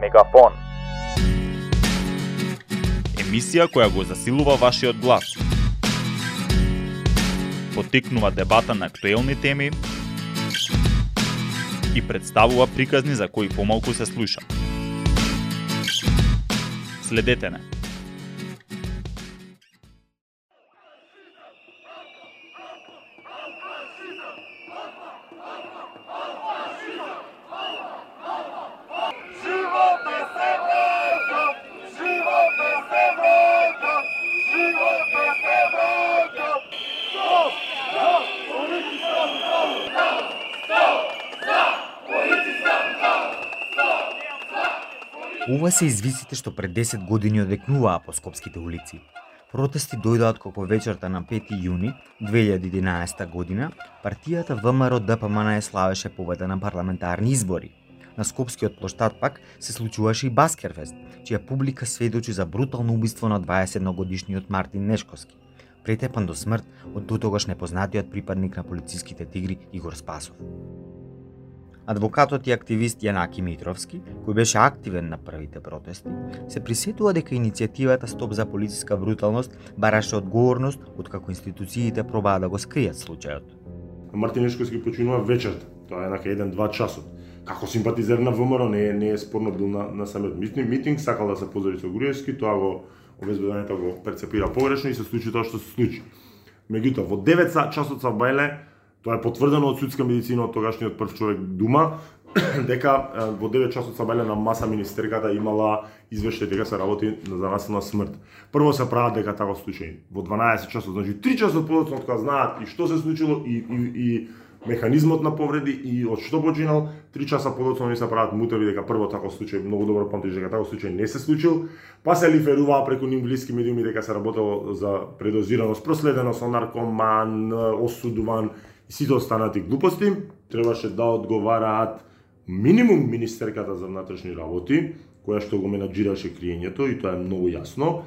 Мегафон. 0.00 0.52
Емисија 3.22 3.66
која 3.72 3.88
го 3.94 4.04
засилува 4.04 4.56
вашиот 4.60 4.96
глас. 5.02 5.24
Потикнува 7.74 8.30
дебата 8.30 8.74
на 8.74 8.86
актуелни 8.86 9.40
теми 9.40 9.70
и 11.94 12.02
представува 12.08 12.66
приказни 12.66 13.14
за 13.14 13.28
кои 13.28 13.48
помалку 13.48 13.94
се 13.94 14.06
слуша. 14.06 14.40
Следете 17.02 17.50
не. 17.50 17.73
Ова 45.44 45.68
се 45.68 45.84
извисите 45.84 46.38
што 46.40 46.54
пред 46.56 46.72
10 46.72 47.02
години 47.04 47.42
одекнуваа 47.42 47.98
по 48.00 48.12
скопските 48.16 48.58
улици. 48.58 49.02
Протести 49.52 49.98
дојдоат 50.00 50.38
како 50.40 50.64
вечерта 50.64 51.10
на 51.12 51.20
5 51.20 51.52
јуни 51.60 51.90
2011 52.30 53.26
година, 53.28 53.68
партијата 54.04 54.56
ВМРО 54.56 55.00
ДПМН 55.04 55.60
славеше 55.60 56.08
победа 56.08 56.48
на 56.48 56.56
парламентарни 56.60 57.30
избори. 57.30 57.70
На 58.16 58.24
Скопскиот 58.24 58.80
плоштад 58.80 59.20
пак 59.20 59.40
се 59.60 59.72
случуваше 59.72 60.26
и 60.26 60.30
Баскерфест, 60.30 60.96
чија 61.28 61.44
публика 61.46 61.86
сведочи 61.86 62.32
за 62.32 62.46
брутално 62.46 62.94
убиство 62.94 63.28
на 63.28 63.40
21 63.40 63.94
годишниот 63.94 64.50
Мартин 64.50 64.86
Нешковски, 64.86 65.36
претепан 65.84 66.26
до 66.26 66.34
смрт 66.34 66.64
од 66.94 67.04
дотогаш 67.04 67.46
непознатиот 67.52 68.10
припадник 68.10 68.56
на 68.56 68.64
полициските 68.64 69.26
тигри 69.26 69.58
Игор 69.72 69.92
Спасов. 69.92 70.36
Адвокатот 71.86 72.46
и 72.48 72.52
активист 72.54 73.02
Јанаки 73.04 73.42
Митровски, 73.44 73.98
кој 74.24 74.34
беше 74.38 74.56
активен 74.56 75.10
на 75.12 75.18
првите 75.20 75.60
протести, 75.60 76.08
се 76.48 76.62
присетува 76.64 77.12
дека 77.12 77.34
иницијативата 77.36 78.08
Стоп 78.08 78.32
за 78.32 78.46
полициска 78.48 78.96
бруталност 78.96 79.58
бараше 79.76 80.16
одговорност 80.16 80.80
од 80.96 81.10
како 81.12 81.28
институциите 81.34 82.06
пробаа 82.08 82.40
да 82.40 82.48
го 82.48 82.56
скријат 82.56 82.96
случајот. 82.96 83.52
Мартин 84.14 84.48
Ешковски 84.48 84.80
починува 84.80 85.20
вечерта, 85.28 85.68
тоа 85.88 86.06
е 86.06 86.08
на 86.08 86.22
еден-два 86.24 86.70
часот. 86.70 87.04
Како 87.44 87.66
симпатизер 87.66 88.18
на 88.18 88.32
ВМРО 88.32 88.68
не 88.68 88.86
е, 88.88 88.92
не 88.92 89.10
е 89.10 89.18
спорно 89.18 89.52
бил 89.52 89.68
на, 89.68 89.90
на 89.92 90.06
самиот 90.06 90.38
митинг, 90.40 90.68
митинг, 90.68 91.00
сакал 91.00 91.28
да 91.28 91.36
се 91.36 91.50
позори 91.50 91.78
со 91.78 91.92
Груевски, 91.92 92.38
тоа 92.38 92.56
го 92.56 92.70
обезбедувањето 93.20 93.76
го 93.76 93.98
перцепира 94.04 94.48
погрешно 94.52 94.90
и 94.90 94.94
се 94.94 95.04
случи 95.04 95.32
тоа 95.32 95.44
што 95.44 95.60
се 95.60 95.68
случи. 95.76 96.00
Меѓутоа, 96.72 97.04
во 97.04 97.20
9 97.20 97.52
часот 97.76 98.00
са 98.00 98.08
Бајле 98.08 98.72
Тоа 99.04 99.18
е 99.18 99.20
потврдено 99.20 99.68
од 99.68 99.82
судска 99.82 100.04
медицина 100.04 100.46
од 100.46 100.54
тогашниот 100.56 100.96
прв 100.96 101.12
човек 101.12 101.40
Дума, 101.60 101.98
дека 102.70 102.94
во 103.40 103.50
9 103.52 103.72
часот 103.72 103.96
са 103.96 104.04
на 104.04 104.34
маса 104.34 104.66
министерката 104.66 105.32
имала 105.32 105.84
извештај 106.10 106.48
дека 106.48 106.64
се 106.64 106.78
работи 106.78 107.14
за 107.26 107.50
насилна 107.50 107.82
смрт. 107.82 108.16
Прво 108.52 108.72
се 108.72 108.88
прават 108.90 109.14
дека 109.14 109.36
таков 109.36 109.60
случај. 109.60 110.00
Во 110.10 110.22
12 110.22 110.70
часот, 110.70 110.94
значи 110.94 111.20
3 111.20 111.36
часот 111.38 111.66
подоцна 111.66 112.00
кога 112.00 112.18
знаат 112.18 112.62
и 112.62 112.66
што 112.66 112.88
се 112.88 112.98
случило 112.98 113.42
и, 113.44 113.60
и, 113.70 113.92
и 113.94 114.28
механизмот 114.66 115.22
на 115.22 115.36
повреди 115.36 115.70
и 115.70 116.06
од 116.06 116.20
што 116.24 116.40
починал, 116.42 116.88
3 117.14 117.28
часа 117.28 117.50
подоцна 117.50 117.88
не 117.88 117.96
се 117.96 118.08
прават 118.08 118.32
мутеви 118.32 118.66
дека 118.72 118.82
прво 118.82 119.06
таков 119.06 119.36
случај 119.36 119.62
многу 119.62 119.86
добро 119.86 120.08
памтиш 120.08 120.34
дека 120.34 120.50
таков 120.50 120.72
случај 120.72 120.90
не 120.90 121.06
се 121.06 121.18
случил, 121.18 121.68
па 122.02 122.16
се 122.16 122.32
лиферуваа 122.32 122.86
преку 122.86 123.06
ним 123.06 123.22
блиски 123.22 123.52
медиуми 123.52 123.84
дека 123.84 124.02
се 124.02 124.14
работело 124.14 124.72
за 124.72 125.04
предозираност, 125.18 125.84
проследено 125.84 126.32
со 126.32 126.48
наркоман, 126.48 127.52
осудуван 127.52 128.50
сите 128.88 129.12
останати 129.12 129.60
глупости 129.60 130.12
требаше 130.50 130.94
да 130.94 131.04
одговараат 131.04 132.04
минимум 132.48 133.10
министерката 133.10 133.76
за 133.76 133.86
внатрешни 133.86 134.36
работи, 134.36 134.94
која 135.24 135.40
што 135.40 135.58
го 135.58 135.68
менаджираше 135.72 136.34
криењето 136.36 136.84
и 136.90 136.98
тоа 137.00 137.16
е 137.16 137.22
многу 137.24 137.48
јасно. 137.48 138.04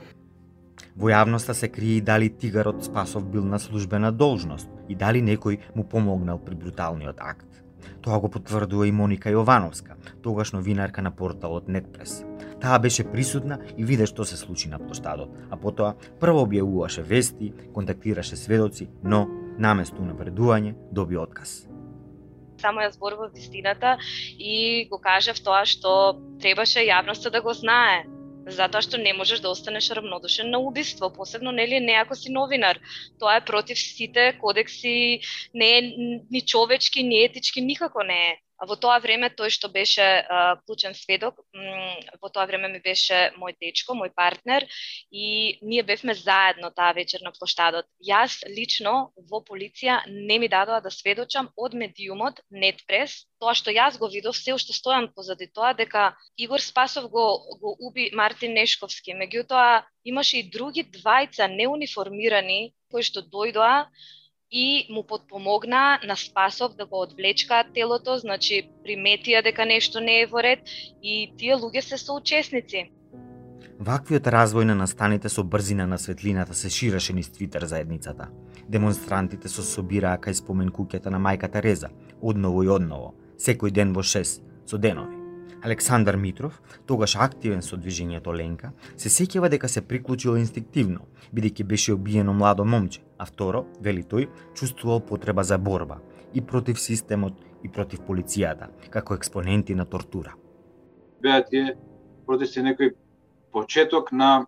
Во 0.97 1.09
јавноста 1.09 1.53
се 1.57 1.67
крие 1.69 1.97
и 1.97 2.01
дали 2.01 2.29
Тигарот 2.29 2.83
Спасов 2.85 3.25
бил 3.25 3.45
на 3.45 3.59
службена 3.59 4.11
должност 4.11 4.69
и 4.89 4.95
дали 4.95 5.21
некој 5.21 5.57
му 5.75 5.83
помогнал 5.83 6.37
при 6.37 6.55
бруталниот 6.55 7.17
акт. 7.17 7.63
Тоа 8.01 8.19
го 8.19 8.29
потврдува 8.29 8.87
и 8.87 8.91
Моника 8.91 9.29
Јовановска, 9.33 9.97
тогаш 10.21 10.53
новинарка 10.53 11.01
на 11.01 11.11
порталот 11.11 11.67
Нетпрес. 11.67 12.23
Таа 12.61 12.79
беше 12.79 13.03
присутна 13.03 13.59
и 13.77 13.83
виде 13.83 14.05
што 14.05 14.25
се 14.25 14.37
случи 14.37 14.69
на 14.69 14.79
площадот, 14.79 15.33
а 15.49 15.57
потоа 15.57 15.95
прво 16.21 16.45
објавуваше 16.45 17.01
вести, 17.01 17.53
контактираше 17.73 18.35
сведоци, 18.35 18.89
но 19.03 19.27
наместо 19.57 20.03
напредување, 20.03 20.75
доби 20.91 21.17
отказ. 21.17 21.65
Само 22.61 22.81
ја 22.81 22.91
зборував 22.91 23.33
вистината 23.33 23.97
и 24.37 24.87
го 24.89 24.97
кажав 24.97 25.39
тоа 25.45 25.65
што 25.65 26.17
требаше 26.41 26.85
јавноста 26.87 27.29
да 27.29 27.41
го 27.41 27.53
знае 27.53 28.05
затоа 28.47 28.81
што 28.81 28.97
не 28.97 29.13
можеш 29.13 29.41
да 29.43 29.51
останеш 29.51 29.89
равнодушен 29.91 30.49
на 30.49 30.59
убиство, 30.59 31.09
посебно 31.13 31.51
нели 31.51 31.79
не 31.79 31.93
ако 31.99 32.15
си 32.15 32.31
новинар. 32.31 32.79
Тоа 33.19 33.37
е 33.37 33.45
против 33.45 33.77
сите 33.77 34.37
кодекси, 34.41 35.19
не 35.53 35.69
е 35.77 35.81
ни 36.31 36.41
човечки, 36.41 37.03
ни 37.03 37.23
етички, 37.23 37.61
никако 37.61 38.03
не 38.03 38.19
е. 38.31 38.39
Во 38.57 38.75
тоа 38.75 38.97
време 38.97 39.29
тој 39.29 39.51
што 39.53 39.69
беше 39.69 40.01
а, 40.01 40.57
клучен 40.65 40.95
сведок, 40.97 41.37
во 42.21 42.29
тоа 42.33 42.45
време 42.49 42.71
ми 42.73 42.79
беше 42.81 43.29
мој 43.37 43.53
дечко, 43.61 43.93
мој 43.93 44.09
партнер 44.17 44.65
и 45.11 45.59
ние 45.61 45.83
бевме 45.83 46.15
заедно 46.17 46.71
таа 46.73 46.93
вечер 46.97 47.21
на 47.21 47.31
площадот. 47.37 47.85
Јас 48.01 48.41
лично 48.49 49.13
во 49.29 49.43
полиција 49.45 50.01
не 50.09 50.39
ми 50.41 50.49
дадоа 50.49 50.81
да 50.81 50.89
сведочам 50.89 51.51
од 51.55 51.77
медиумот 51.77 52.41
Нетпрес, 52.49 53.27
тоа 53.39 53.53
што 53.53 53.69
јас 53.69 53.99
го 54.01 54.09
видов 54.09 54.37
се 54.37 54.57
уште 54.57 54.73
стојам 54.73 55.11
позади 55.13 55.47
тоа 55.53 55.73
дека 55.77 56.15
Игор 56.37 56.61
Спасов 56.61 57.11
го 57.13 57.27
го 57.61 57.75
уби 57.79 58.09
Мартин 58.13 58.57
Нешковски. 58.57 59.13
Меѓутоа 59.13 59.85
имаше 60.03 60.39
и 60.41 60.49
други 60.49 60.83
двајца 60.83 61.45
неуниформирани 61.45 62.73
кои 62.89 63.03
што 63.03 63.21
дојдоа 63.21 63.85
и 64.51 64.87
му 64.89 65.03
подпомогна 65.03 65.99
на 66.07 66.15
Спасов 66.15 66.75
да 66.75 66.85
го 66.85 67.01
одвлечкаат 67.01 67.73
телото, 67.73 68.17
значи 68.17 68.69
приметија 68.83 69.43
дека 69.43 69.65
нешто 69.65 69.99
не 69.99 70.21
е 70.21 70.27
во 70.27 70.43
ред 70.43 70.63
и 71.03 71.33
тие 71.37 71.55
луѓе 71.55 71.81
се 71.81 71.97
соучесници. 71.97 72.87
Ваквиот 73.79 74.25
развој 74.25 74.63
на 74.65 74.75
настаните 74.75 75.29
со 75.29 75.43
брзина 75.43 75.85
на 75.87 75.97
светлината 75.99 76.53
се 76.53 76.69
ширеше 76.69 77.13
низ 77.13 77.29
Твитер 77.29 77.65
заедницата. 77.65 78.29
Демонстрантите 78.69 79.49
се 79.49 79.61
собираа 79.61 80.17
кај 80.17 80.33
спомен 80.33 80.71
куќата 80.71 81.11
на 81.13 81.19
мајка 81.19 81.51
Тереза, 81.51 81.91
одново 82.21 82.63
и 82.63 82.71
одново, 82.73 83.13
секој 83.37 83.71
ден 83.71 83.93
во 83.93 84.01
6, 84.01 84.41
со 84.65 84.77
денови. 84.77 85.13
Александар 85.61 86.15
Митров, 86.15 86.61
тогаш 86.85 87.15
активен 87.15 87.61
со 87.61 87.77
движењето 87.77 88.33
Ленка, 88.33 88.71
се 88.95 89.09
сеќава 89.09 89.49
дека 89.49 89.67
се 89.67 89.81
приклучил 89.81 90.37
инстинктивно, 90.37 91.05
бидејќи 91.33 91.63
беше 91.63 91.93
обиено 91.93 92.33
младо 92.33 92.65
момче, 92.65 93.01
а 93.17 93.25
второ, 93.25 93.65
вели 93.81 94.03
тој, 94.03 94.29
чувствувал 94.55 94.99
потреба 94.99 95.43
за 95.43 95.57
борба 95.57 95.99
и 96.33 96.41
против 96.41 96.79
системот 96.79 97.33
и 97.63 97.69
против 97.69 98.01
полицијата, 98.01 98.69
како 98.89 99.15
експоненти 99.15 99.75
на 99.75 99.85
тортура. 99.85 100.35
Беа 101.21 101.41
тие 101.45 101.77
протести 102.25 102.61
некој 102.61 102.93
почеток 103.51 104.11
на 104.11 104.45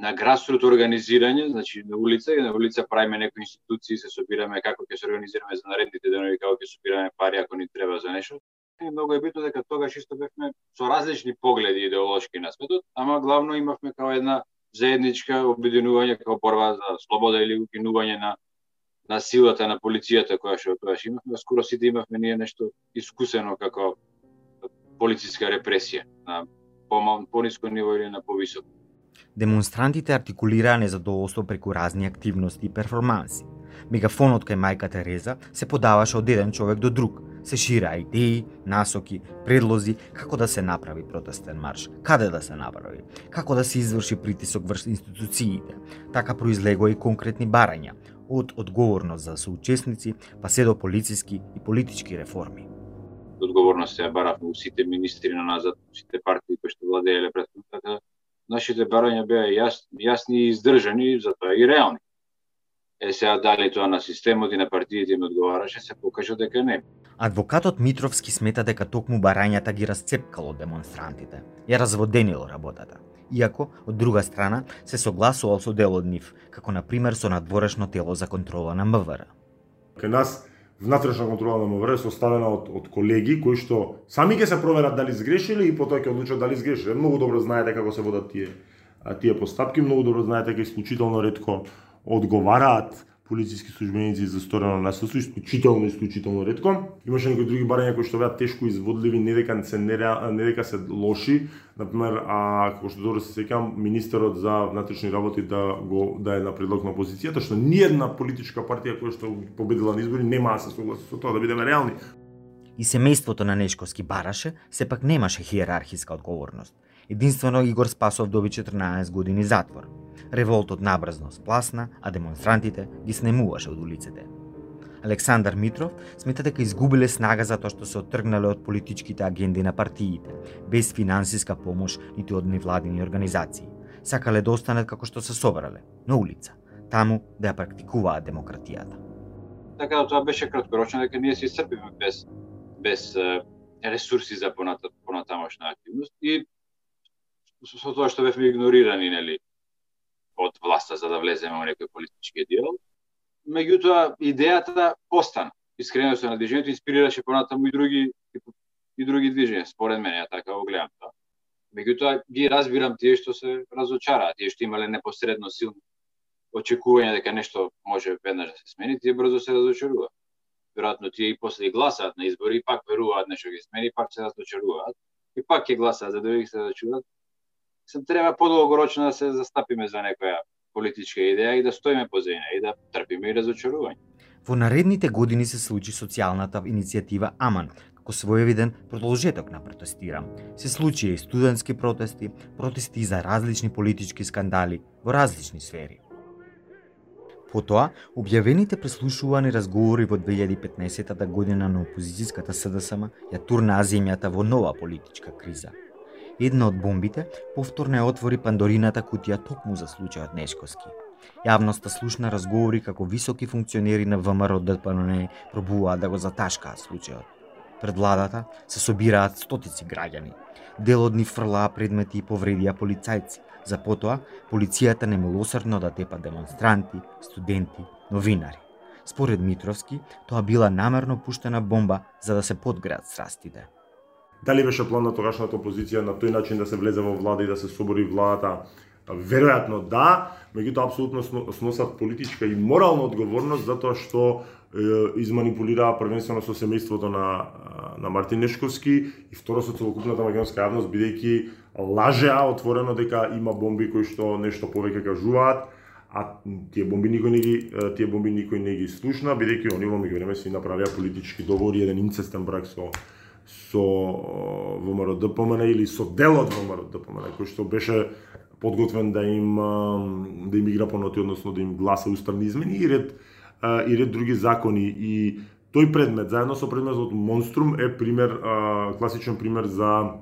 на 0.00 0.12
грасрут 0.16 0.62
организирање, 0.64 1.50
значи 1.50 1.82
на 1.84 1.96
улица 1.96 2.32
на 2.40 2.52
улица 2.56 2.86
правиме 2.88 3.18
некои 3.18 3.42
институции, 3.42 3.98
се 3.98 4.08
собираме 4.08 4.62
како 4.64 4.86
ќе 4.88 4.96
се 4.96 5.06
организираме 5.06 5.56
за 5.56 5.68
наредните 5.68 6.08
денови, 6.08 6.38
како 6.38 6.56
ќе 6.56 6.68
собираме 6.70 7.10
пари 7.16 7.42
ако 7.42 7.56
ни 7.56 7.68
треба 7.68 7.98
за 8.00 8.12
нешто. 8.12 8.40
И 8.80 8.90
многу 8.90 9.12
е 9.14 9.20
битно 9.20 9.42
дека 9.42 9.62
тогаш 9.68 9.96
исто 9.96 10.16
бевме 10.16 10.52
со 10.78 10.88
различни 10.88 11.34
погледи 11.40 11.84
идеолошки 11.84 12.40
на 12.40 12.52
светот, 12.52 12.84
ама 12.94 13.20
главно 13.20 13.54
имавме 13.54 13.92
како 13.92 14.12
една 14.12 14.42
заедничка 14.76 15.42
обединување 15.50 16.18
како 16.18 16.38
борба 16.42 16.74
за 16.78 16.96
слобода 17.06 17.42
или 17.42 17.58
укинување 17.60 18.18
на 18.20 18.36
на 19.10 19.18
силата 19.18 19.66
на 19.66 19.74
полицијата 19.82 20.36
која 20.38 20.58
што 20.60 20.76
тогаш 20.78 21.04
имавме, 21.08 21.38
скоро 21.38 21.64
сите 21.66 21.88
имавме 21.90 22.18
ние 22.22 22.36
нешто 22.38 22.70
искусено 22.94 23.56
како 23.58 23.96
полициска 25.00 25.50
репресија 25.50 26.04
на 26.28 26.44
помал, 26.88 27.24
пониско 27.26 27.68
ниво 27.68 27.96
или 27.96 28.06
на 28.10 28.22
повисоко. 28.22 28.68
Демонстрантите 29.36 30.14
артикулираа 30.14 30.78
незадоволство 30.78 31.44
преку 31.44 31.74
разни 31.74 32.06
активности 32.06 32.66
и 32.66 32.68
перформанси. 32.68 33.44
Мегафонот 33.90 34.44
кај 34.44 34.58
мајка 34.58 34.90
Тереза 34.90 35.36
се 35.52 35.66
подаваше 35.66 36.18
од 36.18 36.28
еден 36.28 36.52
човек 36.52 36.78
до 36.78 36.90
друг. 36.90 37.20
Се 37.44 37.56
шираа 37.56 37.96
идеи, 37.96 38.44
насоки, 38.66 39.20
предлози 39.46 39.96
како 40.12 40.36
да 40.36 40.48
се 40.48 40.62
направи 40.62 41.06
протестен 41.08 41.56
марш, 41.56 41.88
каде 42.02 42.28
да 42.30 42.42
се 42.42 42.56
направи, 42.56 43.00
како 43.30 43.54
да 43.54 43.64
се 43.64 43.78
изврши 43.78 44.16
притисок 44.16 44.68
врз 44.68 44.86
институциите. 44.86 45.74
Така 46.12 46.36
произлегоа 46.36 46.90
и 46.90 46.98
конкретни 46.98 47.48
барања, 47.48 47.96
од 48.28 48.52
одговорност 48.56 49.24
за 49.24 49.36
соучесници, 49.36 50.14
па 50.42 50.48
се 50.48 50.64
до 50.64 50.78
полициски 50.78 51.40
и 51.56 51.60
политички 51.64 52.18
реформи. 52.18 52.68
одговорност 53.40 53.96
се 53.96 54.10
баравме 54.10 54.48
у 54.48 54.54
сите 54.54 54.84
министри 54.84 55.32
на 55.34 55.42
назад, 55.42 55.74
сите 55.92 56.20
партии 56.24 56.56
кои 56.60 56.70
што 56.70 56.86
владееле 56.86 57.32
претходно, 57.32 57.64
така 57.72 57.98
нашите 58.50 58.86
барања 58.86 59.24
беа 59.26 59.46
јас, 59.54 59.84
јасни 59.94 60.46
и 60.46 60.48
издржани, 60.50 61.18
затоа 61.22 61.54
и 61.54 61.66
реални. 61.66 61.98
Е 63.00 63.12
сега 63.12 63.38
дали 63.38 63.70
тоа 63.72 63.86
на 63.88 64.00
системот 64.00 64.52
и 64.52 64.56
на 64.56 64.68
партиите 64.68 65.12
им 65.12 65.22
одговараше, 65.22 65.80
се 65.80 65.94
покажа 65.94 66.36
дека 66.36 66.62
не. 66.62 66.82
Адвокатот 67.18 67.80
Митровски 67.80 68.30
смета 68.30 68.64
дека 68.64 68.84
токму 68.84 69.20
барањата 69.20 69.72
ги 69.72 69.86
расцепкало 69.86 70.52
демонстрантите, 70.52 71.42
ја 71.68 71.78
разводенило 71.80 72.48
работата. 72.48 73.00
Иако, 73.32 73.70
од 73.86 73.96
друга 73.96 74.22
страна, 74.22 74.64
се 74.84 74.98
согласувал 74.98 75.60
со 75.60 75.72
дел 75.72 75.94
од 75.94 76.06
нив, 76.06 76.34
како 76.50 76.72
на 76.72 76.82
пример 76.82 77.14
со 77.14 77.28
надворешно 77.28 77.86
тело 77.86 78.14
за 78.14 78.26
контрола 78.26 78.74
на 78.74 78.84
МВР. 78.84 79.26
Кај 79.96 80.08
нас 80.08 80.49
внатрешна 80.80 81.26
контрола 81.26 81.58
на 81.58 81.66
МВР 81.68 81.98
составена 81.98 82.48
од, 82.48 82.68
од 82.72 82.88
колеги 82.88 83.40
кои 83.40 83.56
што 83.60 84.00
сами 84.08 84.38
ќе 84.40 84.48
се 84.48 84.60
проверат 84.62 84.96
дали 84.96 85.12
сгрешиле 85.12 85.68
и 85.68 85.76
потоа 85.76 86.00
ќе 86.00 86.12
одлучат 86.12 86.40
дали 86.40 86.56
сгрешиле. 86.56 86.94
Многу 86.94 87.18
добро 87.20 87.40
знаете 87.40 87.74
како 87.76 87.92
се 87.92 88.02
водат 88.02 88.32
тие 88.32 88.48
тие 89.20 89.38
постапки, 89.38 89.80
многу 89.80 90.02
добро 90.02 90.22
знаете 90.22 90.52
дека 90.52 90.62
исклучително 90.62 91.22
ретко 91.22 91.64
одговараат 92.04 93.06
полициски 93.30 93.70
службеници 93.70 94.26
за 94.26 94.40
сторено 94.40 94.82
насилство, 94.82 95.18
исклучително, 95.18 95.86
исклучително 95.86 96.46
ретко. 96.46 96.74
Имаше 97.06 97.30
некои 97.30 97.46
други 97.46 97.62
барања 97.62 97.94
кои 97.94 98.08
што 98.08 98.18
беа 98.18 98.30
тешко 98.34 98.66
изводливи, 98.66 99.20
не 99.22 99.36
дека 99.38 99.54
се 99.62 99.78
не, 99.78 99.94
не 100.34 100.48
дека 100.50 100.64
се 100.66 100.80
лоши. 100.90 101.36
Например, 101.78 102.18
а 102.26 102.40
како 102.74 102.90
што 102.90 103.04
добро 103.06 103.22
се 103.22 103.30
сеќавам, 103.36 103.78
министерот 103.78 104.40
за 104.42 104.56
внатрешни 104.72 105.12
работи 105.14 105.46
да 105.46 105.78
го 105.78 106.18
да 106.18 106.40
е 106.40 106.42
на 106.42 106.50
предлог 106.50 106.82
на 106.82 106.90
опозицијата, 106.90 107.38
што 107.38 107.54
ни 107.54 107.78
една 107.86 108.10
политичка 108.18 108.66
партија 108.66 108.98
која 108.98 109.14
што 109.14 109.30
победила 109.56 109.94
на 109.94 110.02
избори 110.02 110.26
нема 110.26 110.58
се 110.58 110.74
согласи 110.74 111.06
со 111.06 111.22
тоа 111.22 111.32
да 111.32 111.40
бидеме 111.40 111.70
реални. 111.70 111.94
И 112.78 112.84
семејството 112.84 113.46
на 113.46 113.54
Нешковски 113.54 114.02
бараше 114.02 114.56
сепак 114.70 115.06
немаше 115.06 115.46
хиерархиска 115.46 116.18
одговорност. 116.18 116.74
Единствено 117.10 117.62
Игор 117.62 117.86
Спасов 117.86 118.28
доби 118.28 118.48
14 118.48 119.10
години 119.10 119.44
затвор. 119.44 119.88
Револтот 120.32 120.80
набрзно 120.80 121.30
спласна, 121.30 121.88
а 122.02 122.10
демонстрантите 122.10 122.88
ги 123.06 123.12
снемуваше 123.12 123.70
од 123.70 123.78
улиците. 123.78 124.26
Александар 125.02 125.54
Митров 125.54 125.90
смета 126.18 126.42
дека 126.46 126.62
изгубиле 126.62 127.08
снага 127.08 127.42
затоа 127.44 127.72
што 127.72 127.88
се 127.88 127.98
оттргнале 127.98 128.52
од 128.54 128.62
политичките 128.62 129.26
агенди 129.26 129.64
на 129.66 129.72
партиите, 129.72 130.30
без 130.70 130.92
финансиска 130.94 131.56
помош 131.58 131.98
ниту 132.16 132.38
од 132.38 132.46
невладини 132.46 133.02
организации. 133.02 133.66
Сакале 134.06 134.42
да 134.42 134.54
останат 134.54 134.86
како 134.86 135.06
што 135.06 135.18
се 135.20 135.34
собрале, 135.34 135.82
на 136.06 136.14
улица, 136.14 136.54
таму 136.94 137.24
да 137.40 137.50
ја 137.50 137.56
практикуваат 137.58 138.28
демократијата. 138.30 138.94
Така 139.82 140.04
да 140.04 140.06
тоа 140.06 140.22
беше 140.24 140.50
краткорочно 140.50 141.00
дека 141.00 141.18
ние 141.18 141.34
се 141.34 141.50
исцрпиме 141.50 141.90
без 141.98 142.22
без 142.78 143.16
ресурси 143.84 144.34
за 144.36 144.54
понатамошна 144.54 145.74
активност 145.74 146.14
и 146.22 146.46
со 147.64 147.92
тоа 147.92 148.08
што 148.08 148.24
бевме 148.24 148.48
игнорирани 148.48 149.10
нели 149.10 149.38
од 150.40 150.56
власта 150.62 150.96
за 150.96 151.08
да 151.12 151.18
влеземе 151.20 151.58
во 151.58 151.66
некој 151.68 151.88
политички 151.92 152.46
диалог. 152.48 152.78
Меѓутоа, 153.44 154.16
идејата 154.20 154.94
остана. 155.10 155.52
Искреноста 155.80 156.28
на 156.28 156.36
движењето 156.36 156.72
инспирираше 156.72 157.22
понатаму 157.24 157.68
и 157.68 157.72
други 157.72 158.02
и 159.00 159.04
други 159.04 159.30
движења, 159.32 159.64
според 159.64 160.00
мене, 160.00 160.20
ја 160.20 160.28
така 160.30 160.52
го 160.52 160.64
гледам 160.68 160.88
тоа. 161.00 161.12
Меѓутоа, 161.76 162.22
ги 162.28 162.48
разбирам 162.52 162.96
тие 163.00 163.16
што 163.16 163.32
се 163.36 163.62
разочараат, 163.76 164.36
тие 164.36 164.50
што 164.52 164.64
имале 164.64 164.88
непосредно 164.88 165.50
силно 165.50 165.80
очекување 166.56 167.14
дека 167.16 167.32
нешто 167.32 167.70
може 167.86 168.16
веднаш 168.24 168.50
да 168.50 168.56
се 168.58 168.74
смени, 168.74 168.98
тие 169.00 169.14
брзо 169.14 169.40
се 169.40 169.54
разочаруваат. 169.56 170.12
Веројатно 170.76 171.12
тие 171.12 171.30
и 171.30 171.38
после 171.38 171.66
и 171.66 171.72
гласаат 171.72 172.16
на 172.16 172.26
избори, 172.26 172.56
и 172.56 172.62
пак 172.62 172.82
веруваат 172.88 173.28
нешто 173.28 173.50
ги 173.50 173.62
смени, 173.62 173.92
пак 173.94 174.12
се 174.12 174.22
разочаруваат, 174.22 174.96
и 175.36 175.42
пак 175.42 175.68
ќе 175.68 175.76
гласаат 175.76 176.12
за 176.12 176.20
да 176.20 176.36
ги 176.38 176.46
се 176.46 176.58
разочаруваат, 176.58 177.06
се 177.90 178.04
треба 178.04 178.36
подолгорочно 178.38 179.04
да 179.04 179.12
се 179.12 179.32
застапиме 179.32 179.88
за 179.88 180.02
некоја 180.04 180.38
политичка 180.74 181.20
идеја 181.20 181.58
и 181.58 181.62
да 181.62 181.72
стоиме 181.72 182.06
по 182.10 182.18
и 182.22 182.60
да 182.62 182.74
трпиме 182.92 183.30
и 183.30 183.34
разочарување. 183.34 183.98
Во 184.46 184.56
наредните 184.56 185.08
години 185.08 185.44
се 185.44 185.58
случи 185.58 185.92
социјалната 185.92 186.62
иницијатива 186.62 187.32
Аман, 187.38 187.70
како 187.96 188.12
своевиден 188.12 188.72
продолжеток 188.90 189.50
на 189.50 189.60
протестира. 189.64 190.22
Се 190.56 190.68
случија 190.68 191.14
и 191.14 191.18
студентски 191.18 191.74
протести, 191.74 192.30
протести 192.56 193.04
за 193.04 193.22
различни 193.24 193.70
политички 193.70 194.24
скандали 194.24 194.80
во 195.04 195.12
различни 195.12 195.60
сфери. 195.60 196.00
Потоа, 197.52 197.90
објавените 198.14 198.78
преслушувани 198.78 199.50
разговори 199.50 200.06
во 200.06 200.16
2015 200.16 201.26
година 201.26 201.68
на 201.68 201.82
опозицијската 201.82 202.54
СДСМ 202.54 203.10
ја 203.34 203.46
турнаа 203.46 203.82
земјата 203.82 204.30
во 204.30 204.46
нова 204.46 204.72
политичка 204.78 205.34
криза– 205.36 205.74
Една 206.40 206.70
од 206.70 206.76
бомбите 206.80 207.26
повторно 207.54 207.98
ја 207.98 208.06
отвори 208.08 208.38
Пандорината 208.40 209.02
кутија 209.04 209.36
токму 209.44 209.74
за 209.76 209.84
случајот 209.90 210.32
Нешковски. 210.32 210.88
Јавноста 211.44 211.90
слушна 211.92 212.30
разговори 212.32 212.78
како 212.80 213.04
високи 213.04 213.46
функционери 213.46 214.06
на 214.08 214.16
ВМРО 214.18 214.60
ДПНН 214.60 215.26
пробуваат 215.52 216.00
да 216.00 216.08
го 216.08 216.16
заташкаат 216.16 216.80
случајот. 216.80 217.26
Пред 217.82 217.96
владата 217.96 218.44
се 218.68 218.80
собираат 218.80 219.36
стотици 219.36 219.84
граѓани. 219.84 220.32
Дел 220.78 221.04
од 221.04 221.14
нив 221.16 221.28
фрлаа 221.28 221.68
предмети 221.74 222.18
и 222.18 222.24
повредија 222.24 222.72
полицајци. 222.78 223.44
За 223.68 223.76
потоа, 223.76 224.18
полицијата 224.50 225.06
немилосрдно 225.06 225.80
да 225.80 225.90
тепа 225.90 226.16
демонстранти, 226.18 227.02
студенти, 227.20 227.84
новинари. 228.10 228.58
Според 229.04 229.40
Митровски, 229.40 230.00
тоа 230.28 230.42
била 230.42 230.70
намерно 230.70 231.18
пуштена 231.20 231.60
бомба 231.60 232.00
за 232.22 232.34
да 232.34 232.42
се 232.42 232.54
подгреат 232.54 233.06
страстите. 233.06 233.66
Дали 234.46 234.64
беше 234.64 234.88
план 234.88 235.04
на 235.04 235.14
тогашната 235.14 235.56
опозиција 235.56 236.04
на 236.04 236.14
тој 236.16 236.32
начин 236.32 236.58
да 236.58 236.66
се 236.66 236.76
влезе 236.76 237.00
во 237.04 237.12
влада 237.16 237.44
и 237.44 237.50
да 237.50 237.56
се 237.56 237.68
собори 237.68 238.04
владата? 238.04 238.64
Веројатно 239.10 239.82
да, 239.90 240.36
меѓутоа 240.54 240.86
апсолутно 240.86 241.52
сносат 241.52 241.98
политичка 241.98 242.46
и 242.46 242.54
морална 242.54 243.08
одговорност 243.10 243.66
затоа 243.66 243.94
што 243.98 244.46
е, 244.70 245.18
изманипулираа 245.20 245.98
првенствено 245.98 246.40
со 246.40 246.54
семејството 246.54 247.10
на 247.10 247.26
на 248.00 248.10
Мартин 248.10 248.40
Нешковски 248.40 248.90
и 249.32 249.34
второ 249.34 249.62
со 249.62 249.72
целокупната 249.76 250.24
македонска 250.24 250.64
јавност 250.64 250.88
бидејќи 250.88 251.34
лажеа 251.78 252.48
отворено 252.48 252.94
дека 252.94 253.28
има 253.36 253.52
бомби 253.52 253.90
кои 253.92 254.04
што 254.08 254.38
нешто 254.40 254.70
повеќе 254.72 255.04
кажуваат, 255.04 255.68
а 256.10 256.40
тие 256.72 256.84
бомби 256.84 257.12
никој 257.12 257.30
не 257.30 257.40
ги 257.44 257.54
тие 257.96 258.06
бомби 258.06 258.32
никој 258.32 258.58
не 258.58 258.76
ги 258.80 258.88
слушна 258.88 259.36
бидејќи 259.36 259.74
они 259.76 259.86
во 259.86 260.00
меѓувреме 260.00 260.34
си 260.34 260.50
направија 260.50 260.88
политички 260.96 261.44
договори 261.44 261.84
еден 261.84 261.98
инцестен 261.98 262.44
брак 262.44 262.66
со 262.66 262.88
со 263.70 263.78
э, 263.78 264.78
ВМРО 264.80 265.14
ДПМН 265.16 265.62
или 265.62 265.86
со 265.86 266.04
дел 266.04 266.40
од 266.40 266.52
ВМРО 266.54 266.88
ДПМН 266.92 267.34
кој 267.38 267.46
што 267.46 267.64
беше 267.64 268.10
подготвен 268.60 269.12
да 269.12 269.22
им 269.22 269.58
э, 269.58 270.50
да 270.50 270.58
им 270.58 270.68
игра 270.68 270.86
по 270.86 270.98
ноти, 270.98 271.20
односно 271.20 271.52
да 271.52 271.60
им 271.60 271.76
гласа 271.76 272.10
уставни 272.10 272.46
измени 272.46 272.76
и 272.76 272.88
ред 272.88 273.14
э, 273.62 273.88
и 273.88 273.96
ред 273.96 274.10
други 274.10 274.34
закони 274.34 274.88
и 274.88 275.40
тој 275.74 275.92
предмет 275.92 276.30
заедно 276.30 276.54
со 276.54 276.66
предметот 276.66 277.12
Монструм 277.12 277.74
е 277.78 277.96
пример 277.96 278.40
класичен 278.98 279.36
пример 279.36 279.66
за 279.66 280.18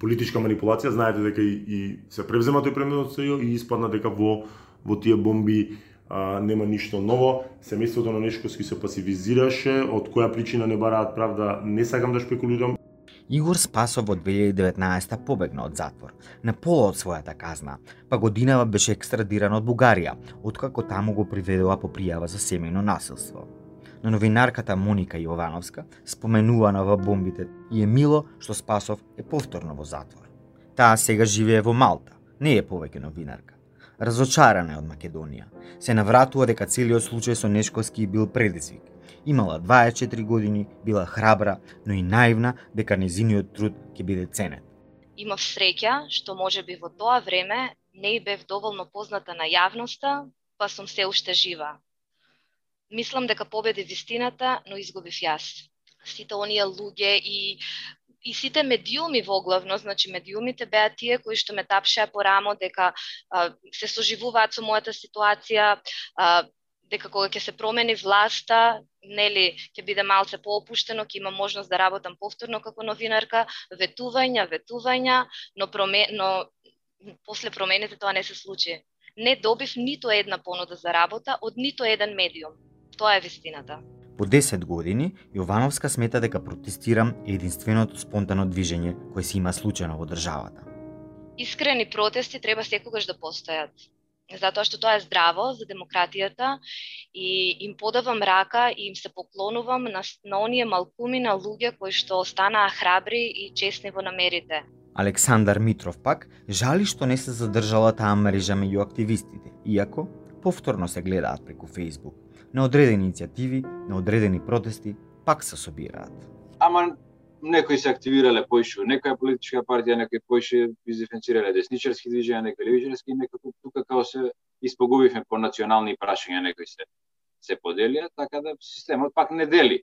политичка 0.00 0.40
манипулација. 0.40 0.90
Знаете 0.90 1.20
дека 1.20 1.42
и, 1.42 1.52
и 1.66 1.98
се 2.08 2.24
превзема 2.26 2.62
тој 2.64 2.74
предмет 2.74 3.06
од 3.06 3.12
СЈО 3.12 3.38
и 3.38 3.54
испадна 3.54 3.88
дека 3.92 4.08
во 4.08 4.46
во 4.84 4.96
тие 4.96 5.16
бомби 5.16 5.76
а, 6.12 6.40
нема 6.40 6.66
ништо 6.66 7.00
ново. 7.00 7.44
Семејството 7.64 8.12
на 8.12 8.20
Нешковски 8.20 8.64
се 8.64 8.76
пасивизираше, 8.78 9.80
од 9.88 10.10
која 10.12 10.28
причина 10.32 10.66
не 10.68 10.76
бараат 10.76 11.14
правда, 11.16 11.60
не 11.64 11.84
сакам 11.84 12.12
да 12.12 12.20
шпекулирам. 12.20 12.76
Игор 13.30 13.56
Спасов 13.56 14.08
во 14.08 14.16
2019 14.16 15.24
побегна 15.24 15.64
од 15.64 15.76
затвор, 15.78 16.12
на 16.44 16.52
пола 16.52 16.90
од 16.90 16.98
својата 17.00 17.32
казна, 17.38 17.78
па 18.10 18.18
годинава 18.18 18.66
беше 18.66 18.92
екстрадиран 18.92 19.56
од 19.56 19.64
Бугарија, 19.64 20.16
откако 20.42 20.82
таму 20.82 21.14
го 21.16 21.24
приведува 21.24 21.78
по 21.80 21.88
пријава 21.88 22.28
за 22.28 22.42
семејно 22.42 22.82
насилство. 22.84 23.46
Но 24.02 24.10
новинарката 24.10 24.76
Моника 24.76 25.16
Јовановска 25.16 25.86
споменувана 26.04 26.82
во 26.84 26.98
бомбите 26.98 27.48
и 27.70 27.82
е 27.82 27.86
мило 27.86 28.26
што 28.38 28.54
Спасов 28.54 29.00
е 29.16 29.22
повторно 29.22 29.74
во 29.74 29.84
затвор. 29.84 30.28
Таа 30.76 30.96
сега 30.96 31.24
живее 31.24 31.62
во 31.62 31.72
Малта, 31.72 32.12
не 32.40 32.58
е 32.58 32.66
повеќе 32.66 33.00
новинарка 33.00 33.61
разочарана 34.02 34.78
од 34.80 34.86
Македонија. 34.88 35.46
Се 35.80 35.94
навратува 35.94 36.46
дека 36.50 36.66
целиот 36.66 37.04
случај 37.06 37.38
со 37.38 37.48
Нешковски 37.48 38.06
бил 38.06 38.26
предизвик. 38.26 38.82
Имала 39.26 39.60
24 39.60 40.24
години, 40.26 40.66
била 40.84 41.06
храбра, 41.06 41.60
но 41.86 41.94
и 41.94 42.02
наивна 42.02 42.54
дека 42.74 42.96
незиниот 42.96 43.52
труд 43.54 43.78
ќе 43.94 44.02
биде 44.02 44.26
ценет. 44.26 44.64
Имав 45.16 45.40
среќа 45.40 46.08
што 46.10 46.34
може 46.34 46.62
би 46.62 46.76
во 46.82 46.90
тоа 46.90 47.20
време 47.20 47.76
не 47.94 48.18
бев 48.20 48.46
доволно 48.48 48.86
позната 48.90 49.34
на 49.34 49.46
јавноста, 49.46 50.26
па 50.58 50.68
сум 50.68 50.88
се 50.88 51.06
уште 51.06 51.34
жива. 51.34 51.78
Мислам 52.90 53.26
дека 53.26 53.44
победи 53.44 53.84
вистината, 53.84 54.62
но 54.66 54.76
изгубив 54.76 55.14
јас. 55.14 55.68
Сите 56.04 56.34
оние 56.34 56.64
луѓе 56.66 57.20
и 57.22 57.58
и 58.24 58.34
сите 58.34 58.62
медиуми 58.62 59.22
во 59.22 59.40
главно, 59.42 59.78
значи 59.78 60.10
медиумите 60.10 60.66
беа 60.66 60.90
тие 60.90 61.18
кои 61.18 61.36
што 61.36 61.54
ме 61.54 61.64
тапшеа 61.64 62.06
по 62.06 62.24
рамо 62.24 62.54
дека 62.54 62.92
а, 63.30 63.50
се 63.72 63.88
соживуваат 63.88 64.54
со 64.54 64.62
мојата 64.62 64.94
ситуација, 64.94 65.78
а, 66.16 66.44
дека 66.92 67.08
кога 67.08 67.28
ќе 67.32 67.40
се 67.40 67.56
промени 67.56 67.96
власта, 67.98 68.82
нели, 69.02 69.52
ќе 69.74 69.84
биде 69.86 70.04
малце 70.06 70.38
поопуштено, 70.38 71.06
ќе 71.08 71.20
има 71.22 71.30
можност 71.30 71.70
да 71.70 71.80
работам 71.80 72.16
повторно 72.20 72.60
како 72.60 72.86
новинарка, 72.86 73.46
ветувања, 73.80 74.46
ветувања, 74.50 75.24
но 75.56 75.70
проме, 75.70 76.06
но 76.12 76.48
после 77.26 77.50
промените 77.50 77.96
тоа 77.96 78.12
не 78.12 78.22
се 78.22 78.34
случи. 78.34 78.82
Не 79.16 79.36
добив 79.36 79.76
ниту 79.76 80.10
една 80.10 80.38
понуда 80.38 80.76
за 80.76 80.92
работа 80.92 81.38
од 81.42 81.56
ниту 81.56 81.84
еден 81.84 82.14
медиум. 82.16 82.54
Тоа 82.96 83.16
е 83.16 83.20
вистината. 83.20 83.82
По 84.22 84.26
10 84.26 84.62
години, 84.64 85.08
Јовановска 85.34 85.88
смета 85.90 86.20
дека 86.22 86.38
протестирам 86.38 87.08
е 87.26 87.32
единственото 87.34 87.98
спонтано 87.98 88.44
движење 88.46 88.92
кое 89.14 89.24
се 89.26 89.40
има 89.40 89.50
случајно 89.50 89.96
во 89.98 90.06
државата. 90.06 90.62
Искрени 91.42 91.88
протести 91.90 92.38
треба 92.38 92.62
секогаш 92.62 93.08
да 93.10 93.16
постојат 93.18 93.88
затоа 94.38 94.62
што 94.62 94.78
тоа 94.78 94.94
е 95.00 95.02
здраво 95.02 95.48
за 95.58 95.66
демократијата 95.66 96.52
и 97.10 97.66
им 97.66 97.74
подавам 97.74 98.22
рака 98.22 98.70
и 98.70 98.86
им 98.92 98.94
се 98.94 99.10
поклонувам 99.10 99.90
на, 99.90 100.06
на 100.24 100.38
оние 100.38 100.70
малкуми 100.70 101.18
на 101.18 101.34
луѓе 101.34 101.74
кои 101.74 101.90
што 101.90 102.22
останаа 102.22 102.70
храбри 102.70 103.26
и 103.26 103.50
честни 103.54 103.90
во 103.90 104.06
намерите. 104.06 104.62
Александар 104.94 105.58
Митров 105.58 105.98
пак 105.98 106.28
жали 106.48 106.86
што 106.86 107.10
не 107.10 107.16
се 107.16 107.34
задржала 107.34 107.90
таа 107.90 108.14
мрежа 108.14 108.54
меѓу 108.54 108.86
активистите, 108.86 109.50
иако 109.66 110.06
повторно 110.42 110.88
се 110.88 111.02
гледаат 111.02 111.42
преку 111.44 111.66
Facebook. 111.66 112.14
На 112.54 112.66
одредени 112.68 113.08
иницијативи, 113.08 113.62
на 113.88 113.96
одредени 113.96 114.40
протести, 114.40 114.94
пак 115.24 115.44
се 115.44 115.56
собираат. 115.56 116.12
Ама 116.58 116.96
некои 117.42 117.78
се 117.78 117.88
активирале 117.88 118.44
поише 118.48 118.84
некоја 118.84 119.16
политичка 119.16 119.62
партија, 119.64 119.96
некои 119.96 120.20
поише 120.28 120.68
издиференцирале 120.86 121.52
десничарски 121.56 122.12
движења, 122.12 122.42
некои 122.42 122.68
левичарски, 122.68 123.16
некако 123.16 123.54
тука 123.62 123.84
као 123.84 124.04
се 124.04 124.30
испогубивме 124.62 125.24
по 125.28 125.38
национални 125.38 125.96
прашања, 125.96 126.42
некои 126.42 126.66
се 126.66 126.84
се 127.42 127.56
поделија, 127.56 128.06
така 128.16 128.40
да 128.40 128.52
системот 128.60 129.14
пак 129.14 129.30
не 129.30 129.46
дели. 129.46 129.80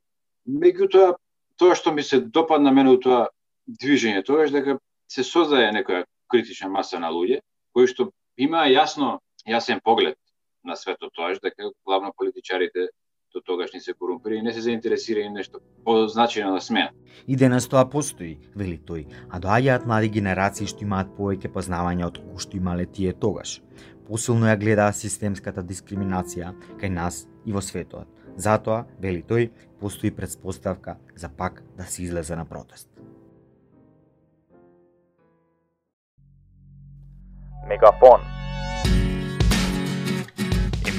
Меѓутоа, 0.48 1.18
тоа 1.58 1.76
што 1.76 1.92
ми 1.92 2.04
се 2.04 2.22
допадна 2.22 2.72
мене 2.72 2.94
у 2.96 3.00
тоа 3.02 3.28
движење, 3.68 4.24
тоа 4.24 4.46
е 4.46 4.54
дека 4.54 4.78
се 5.12 5.26
создаде 5.28 5.74
некоја 5.76 6.06
критична 6.32 6.70
маса 6.70 7.00
на 7.00 7.10
луѓе 7.12 7.42
кои 7.74 7.90
што 7.90 8.12
имаа 8.38 8.70
јасно 8.70 9.18
јасен 9.50 9.82
поглед 9.84 10.16
на 10.70 10.78
светот, 10.78 11.14
тоа 11.14 11.32
е 11.34 11.40
дека 11.42 11.72
главно 11.86 12.14
политичарите 12.16 12.90
до 13.34 13.42
тогаш 13.42 13.74
не 13.74 13.80
се 13.80 13.94
корумпира 13.94 14.36
и 14.36 14.42
не 14.42 14.54
се 14.54 14.62
заинтересира 14.62 15.30
нешто 15.30 15.60
позначајно 15.86 16.54
да 16.54 16.62
смеат. 16.62 16.94
И 17.28 17.36
денес 17.36 17.68
тоа 17.70 17.86
постои, 17.90 18.40
вели 18.56 18.80
тој, 18.80 19.06
а 19.30 19.40
доаѓаат 19.40 19.86
млади 19.86 20.10
генерации 20.10 20.66
што 20.70 20.86
имаат 20.86 21.14
повеќе 21.18 21.54
познавања 21.54 22.08
од 22.10 22.18
кои 22.18 22.42
што 22.42 22.58
имале 22.58 22.86
тие 22.86 23.14
тогаш. 23.14 23.62
Посилно 24.08 24.50
ја 24.50 24.58
гледаат 24.58 24.98
системската 24.98 25.62
дискриминација 25.62 26.56
кај 26.82 26.90
нас 26.90 27.28
и 27.46 27.54
во 27.54 27.62
светот. 27.62 28.10
Затоа, 28.38 28.88
вели 29.00 29.22
тој, 29.22 29.52
постои 29.80 30.12
предпоставка 30.12 30.98
за 31.16 31.30
пак 31.30 31.64
да 31.78 31.84
се 31.84 32.04
излезе 32.04 32.36
на 32.36 32.46
протест. 32.46 32.90
Мегафон 37.68 38.39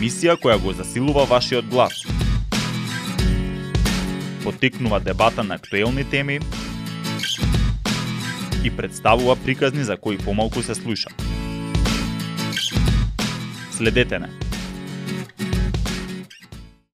Емисија 0.00 0.33
која 0.40 0.54
го 0.57 0.73
засилува 0.73 1.26
вашиот 1.28 1.66
глас 1.69 1.99
Потикнува 4.45 5.00
дебата 5.04 5.45
на 5.45 5.59
актуелни 5.61 6.04
теми 6.11 6.38
и 8.64 8.71
представува 8.76 9.37
приказни 9.37 9.85
за 9.85 9.97
кои 9.97 10.19
помалку 10.19 10.62
се 10.62 10.75
слуша. 10.75 11.09
Следете 13.73 14.19
не 14.19 14.50